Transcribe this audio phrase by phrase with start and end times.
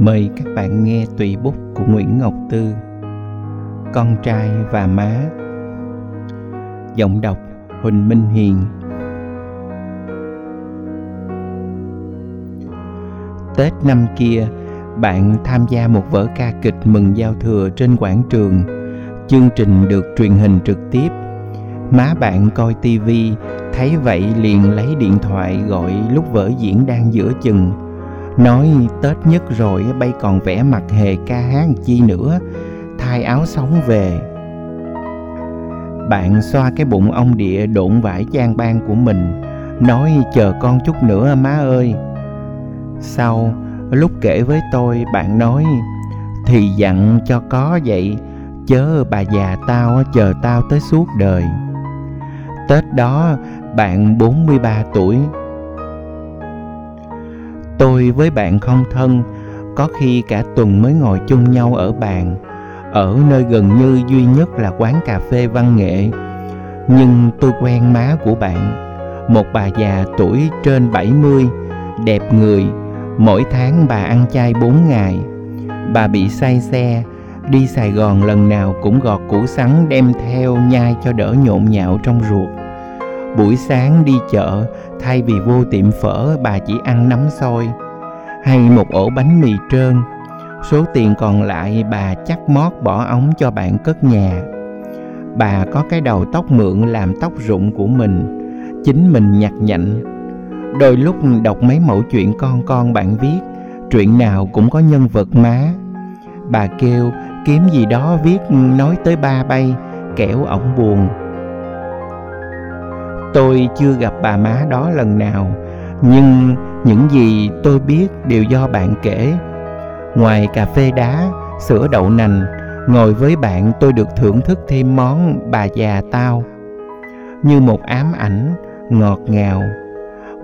[0.00, 2.72] Mời các bạn nghe tùy bút của Nguyễn Ngọc Tư
[3.94, 5.16] Con trai và má
[6.94, 7.38] Giọng đọc
[7.82, 8.56] Huỳnh Minh Hiền
[13.56, 14.46] Tết năm kia,
[14.96, 18.62] bạn tham gia một vở ca kịch mừng giao thừa trên quảng trường.
[19.28, 21.08] Chương trình được truyền hình trực tiếp.
[21.90, 23.32] Má bạn coi tivi,
[23.72, 27.89] thấy vậy liền lấy điện thoại gọi lúc vở diễn đang giữa chừng
[28.36, 32.38] nói tết nhất rồi bay còn vẽ mặt hề ca hát chi nữa,
[32.98, 34.20] thay áo sống về.
[36.08, 39.42] Bạn xoa cái bụng ông địa độn vải trang ban của mình,
[39.80, 41.94] nói chờ con chút nữa, má ơi.
[43.00, 43.54] Sau,
[43.90, 45.64] lúc kể với tôi, bạn nói,
[46.46, 48.16] thì dặn cho có vậy,
[48.66, 51.44] chớ bà già tao chờ tao tới suốt đời.
[52.68, 53.36] Tết đó,
[53.76, 55.18] bạn 43 tuổi
[57.80, 59.22] tôi với bạn không thân,
[59.76, 62.36] có khi cả tuần mới ngồi chung nhau ở bàn.
[62.92, 66.10] Ở nơi gần như duy nhất là quán cà phê văn nghệ.
[66.88, 68.72] Nhưng tôi quen má của bạn,
[69.28, 71.46] một bà già tuổi trên 70
[72.04, 72.64] đẹp người.
[73.18, 75.18] Mỗi tháng bà ăn chay 4 ngày.
[75.94, 77.02] Bà bị say xe,
[77.48, 81.64] đi Sài Gòn lần nào cũng gọt củ sắn đem theo nhai cho đỡ nhộn
[81.64, 82.59] nhạo trong ruột
[83.36, 84.66] buổi sáng đi chợ,
[85.00, 87.68] thay vì vô tiệm phở, bà chỉ ăn nấm xôi
[88.44, 89.96] hay một ổ bánh mì trơn.
[90.70, 94.42] Số tiền còn lại bà chắc mót bỏ ống cho bạn cất nhà.
[95.36, 98.38] Bà có cái đầu tóc mượn làm tóc rụng của mình,
[98.84, 100.04] chính mình nhặt nhạnh.
[100.80, 103.38] Đôi lúc đọc mấy mẫu chuyện con con bạn viết,
[103.90, 105.62] chuyện nào cũng có nhân vật má.
[106.48, 107.10] Bà kêu,
[107.46, 109.74] kiếm gì đó viết, nói tới ba bay,
[110.16, 111.08] kẻo ổng buồn
[113.34, 115.54] tôi chưa gặp bà má đó lần nào,
[116.02, 119.32] nhưng những gì tôi biết đều do bạn kể.
[120.14, 122.44] Ngoài cà phê đá, sữa đậu nành,
[122.88, 126.44] ngồi với bạn tôi được thưởng thức thêm món bà già tao.
[127.42, 128.54] Như một ám ảnh,
[128.90, 129.62] ngọt ngào.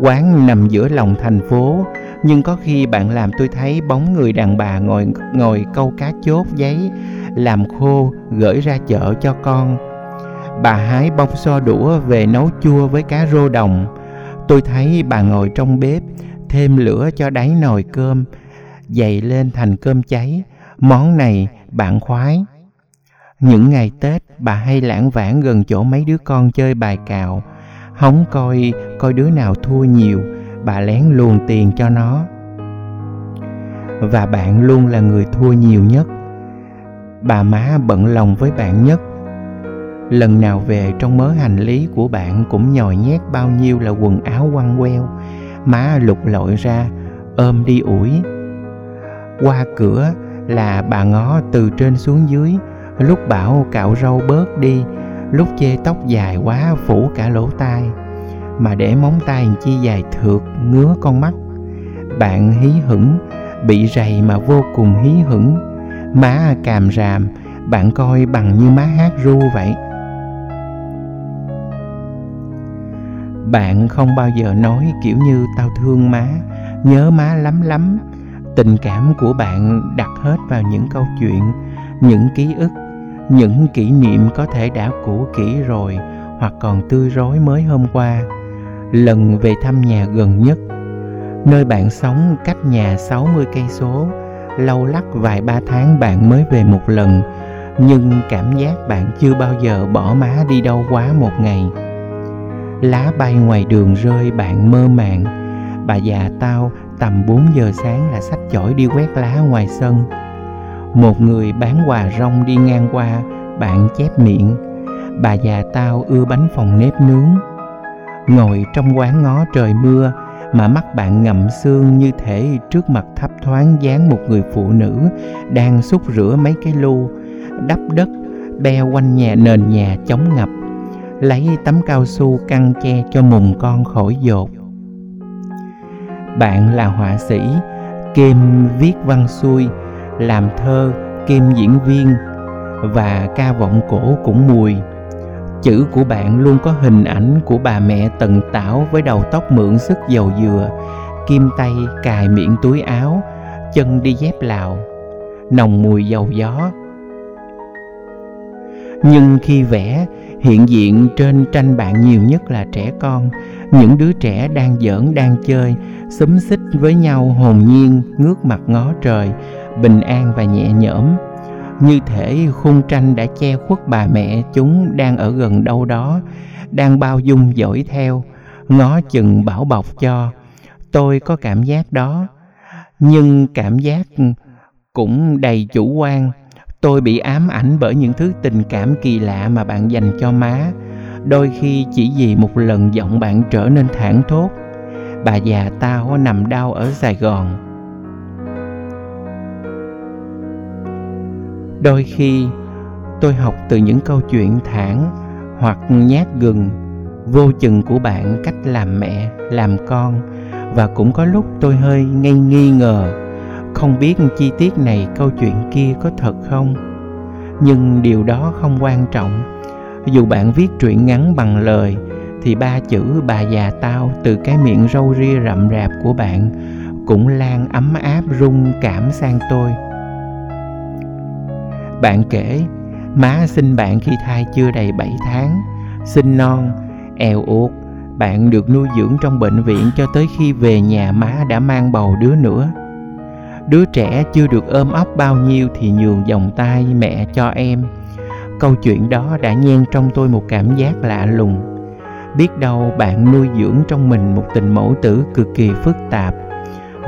[0.01, 1.87] Quán nằm giữa lòng thành phố,
[2.23, 6.13] nhưng có khi bạn làm tôi thấy bóng người đàn bà ngồi ngồi câu cá
[6.23, 6.91] chốt giấy,
[7.37, 9.86] làm khô gửi ra chợ cho con
[10.63, 13.97] bà hái bông so đũa về nấu chua với cá rô đồng.
[14.49, 16.03] Tôi thấy bà ngồi trong bếp,
[16.49, 18.25] thêm lửa cho đáy nồi cơm
[18.89, 20.43] dậy lên thành cơm cháy.
[20.79, 22.45] Món này bạn khoái.
[23.41, 27.43] Những ngày tết, bà hay lãng vãng gần chỗ mấy đứa con chơi bài cào.
[27.95, 30.21] Hóng coi coi đứa nào thua nhiều,
[30.65, 32.25] bà lén luồn tiền cho nó.
[34.01, 36.07] Và bạn luôn là người thua nhiều nhất.
[37.23, 39.01] Bà má bận lòng với bạn nhất
[40.11, 43.91] lần nào về trong mớ hành lý của bạn cũng nhồi nhét bao nhiêu là
[43.91, 45.09] quần áo quăng queo.
[45.65, 46.87] Má lục lội ra,
[47.37, 48.11] ôm đi ủi.
[49.41, 50.13] Qua cửa
[50.49, 52.55] là bà ngó từ trên xuống dưới.
[52.99, 54.83] Lúc bảo cạo râu bớt đi,
[55.31, 57.83] lúc chê tóc dài quá phủ cả lỗ tai.
[58.59, 60.41] Mà để móng tay chi dài thượt,
[60.71, 61.33] ngứa con mắt.
[62.19, 63.19] Bạn hí hửng,
[63.67, 65.57] bị rầy mà vô cùng hí hửng.
[66.15, 67.29] Má càm ràm,
[67.67, 69.75] bạn coi bằng như má hát ru vậy.
[73.47, 76.27] Bạn không bao giờ nói kiểu như tao thương má,
[76.85, 77.99] nhớ má lắm lắm.
[78.57, 81.53] Tình cảm của bạn đặt hết vào những câu chuyện,
[82.01, 82.71] những ký ức,
[83.29, 85.99] những kỷ niệm có thể đã cũ kỹ rồi
[86.39, 88.23] hoặc còn tươi rối mới hôm qua.
[88.93, 90.59] Lần về thăm nhà gần nhất,
[91.45, 94.07] nơi bạn sống cách nhà 60 cây số,
[94.59, 97.23] lâu lắc vài ba tháng bạn mới về một lần.
[97.79, 101.67] Nhưng cảm giác bạn chưa bao giờ bỏ má đi đâu quá một ngày
[102.81, 105.25] lá bay ngoài đường rơi, bạn mơ màng.
[105.87, 110.05] Bà già tao tầm 4 giờ sáng là sách chổi đi quét lá ngoài sân.
[110.95, 113.21] Một người bán quà rong đi ngang qua,
[113.59, 114.57] bạn chép miệng.
[115.23, 117.29] Bà già tao ưa bánh phòng nếp nướng.
[118.27, 120.13] Ngồi trong quán ngó trời mưa,
[120.53, 124.71] mà mắt bạn ngậm xương như thể trước mặt thấp thoáng dáng một người phụ
[124.71, 124.99] nữ
[125.51, 127.11] đang xúc rửa mấy cái lu,
[127.67, 128.09] đắp đất
[128.59, 130.49] be quanh nhà, nền nhà chống ngập
[131.21, 134.51] lấy tấm cao su căng che cho mùng con khỏi dột.
[136.39, 137.41] Bạn là họa sĩ
[138.15, 138.37] kim
[138.79, 139.69] viết văn xuôi
[140.19, 140.93] làm thơ
[141.27, 142.15] kim diễn viên
[142.83, 144.77] và ca vọng cổ cũng mùi.
[145.63, 149.53] Chữ của bạn luôn có hình ảnh của bà mẹ tần tảo với đầu tóc
[149.53, 150.71] mượn sức dầu dừa,
[151.29, 151.73] kim tay
[152.03, 153.23] cài miệng túi áo,
[153.75, 154.79] chân đi dép lào.
[155.51, 156.71] Nồng mùi dầu gió
[159.11, 160.07] nhưng khi vẽ,
[160.41, 163.31] hiện diện trên tranh bạn nhiều nhất là trẻ con.
[163.73, 165.75] Những đứa trẻ đang giỡn, đang chơi,
[166.11, 169.31] xúm xích với nhau hồn nhiên, ngước mặt ngó trời,
[169.83, 171.17] bình an và nhẹ nhõm.
[171.81, 176.21] Như thể khung tranh đã che khuất bà mẹ chúng đang ở gần đâu đó,
[176.71, 178.25] đang bao dung dõi theo,
[178.69, 180.33] ngó chừng bảo bọc cho.
[180.93, 182.27] Tôi có cảm giác đó,
[182.99, 184.07] nhưng cảm giác
[184.93, 186.31] cũng đầy chủ quan
[186.81, 190.33] tôi bị ám ảnh bởi những thứ tình cảm kỳ lạ mà bạn dành cho
[190.33, 190.71] má.
[191.25, 194.51] Đôi khi chỉ vì một lần giọng bạn trở nên thảng thốt.
[195.25, 197.47] Bà già tao nằm đau ở sài gòn.
[201.83, 202.47] Đôi khi,
[203.21, 205.11] tôi học từ những câu chuyện thẳng
[205.59, 206.71] hoặc nhát gừng,
[207.27, 210.21] vô chừng của bạn cách làm mẹ, làm con.
[210.75, 213.26] Và cũng có lúc tôi hơi ngây nghi ngờ
[213.77, 216.75] không biết chi tiết này câu chuyện kia có thật không.
[217.61, 219.43] Nhưng điều đó không quan trọng.
[220.07, 221.97] Dù bạn viết truyện ngắn bằng lời,
[222.43, 226.51] thì ba chữ bà già tao từ cái miệng râu ria rậm rạp của bạn
[227.07, 229.71] cũng lan ấm áp rung cảm sang tôi.
[232.03, 232.63] Bạn kể,
[233.15, 235.61] má sinh bạn khi thai chưa đầy 7 tháng.
[236.05, 236.73] Sinh non,
[237.17, 237.71] eo uột,
[238.19, 241.93] bạn được nuôi dưỡng trong bệnh viện cho tới khi về nhà má đã mang
[241.93, 242.73] bầu đứa nữa
[243.69, 247.83] đứa trẻ chưa được ôm ấp bao nhiêu thì nhường vòng tay mẹ cho em.
[248.61, 251.77] Câu chuyện đó đã nhen trong tôi một cảm giác lạ lùng.
[252.37, 256.35] Biết đâu bạn nuôi dưỡng trong mình một tình mẫu tử cực kỳ phức tạp.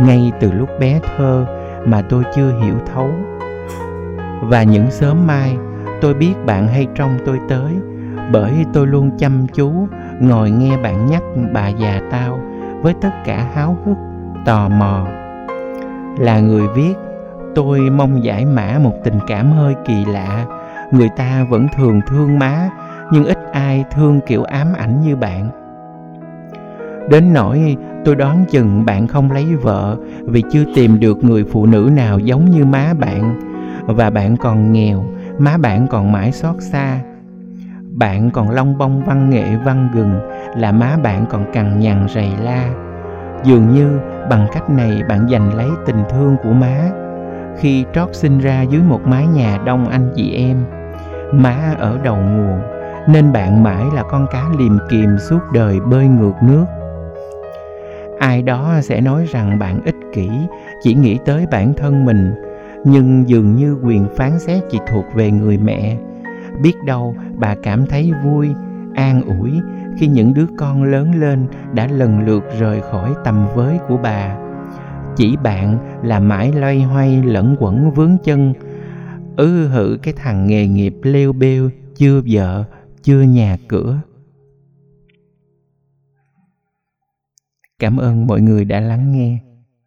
[0.00, 1.46] Ngay từ lúc bé thơ
[1.86, 3.10] mà tôi chưa hiểu thấu.
[4.42, 5.56] Và những sớm mai,
[6.00, 7.72] tôi biết bạn hay trong tôi tới,
[8.32, 9.72] bởi tôi luôn chăm chú
[10.20, 11.22] ngồi nghe bạn nhắc
[11.52, 12.40] bà già tao
[12.82, 13.96] với tất cả háo hức,
[14.44, 15.06] tò mò
[16.18, 16.94] là người viết.
[17.54, 20.46] Tôi mong giải mã một tình cảm hơi kỳ lạ.
[20.92, 22.68] Người ta vẫn thường thương má,
[23.12, 25.50] nhưng ít ai thương kiểu ám ảnh như bạn.
[27.10, 31.66] Đến nỗi tôi đoán chừng bạn không lấy vợ vì chưa tìm được người phụ
[31.66, 33.40] nữ nào giống như má bạn.
[33.86, 35.04] Và bạn còn nghèo,
[35.38, 37.00] má bạn còn mãi xót xa.
[37.92, 40.20] Bạn còn long bông văn nghệ văn gừng,
[40.56, 42.70] là má bạn còn cằn nhằn rầy la.
[43.44, 43.98] Dường như
[44.30, 46.90] bằng cách này bạn giành lấy tình thương của má.
[47.58, 50.56] Khi trót sinh ra dưới một mái nhà đông anh chị em,
[51.32, 52.60] má ở đầu nguồn,
[53.08, 56.64] nên bạn mãi là con cá liềm kiềm suốt đời bơi ngược nước.
[58.18, 60.30] Ai đó sẽ nói rằng bạn ích kỷ,
[60.82, 62.34] chỉ nghĩ tới bản thân mình,
[62.84, 65.96] nhưng dường như quyền phán xét chỉ thuộc về người mẹ.
[66.62, 68.48] Biết đâu bà cảm thấy vui,
[68.94, 69.52] an ủi
[69.98, 74.38] khi những đứa con lớn lên đã lần lượt rời khỏi tầm với của bà.
[75.16, 78.54] Chỉ bạn là mãi loay hoay lẫn quẩn vướng chân.
[79.36, 82.64] Ư hự cái thằng nghề nghiệp lêu bêu, chưa vợ,
[83.02, 84.00] chưa nhà cửa.
[87.78, 89.38] Cảm ơn mọi người đã lắng nghe.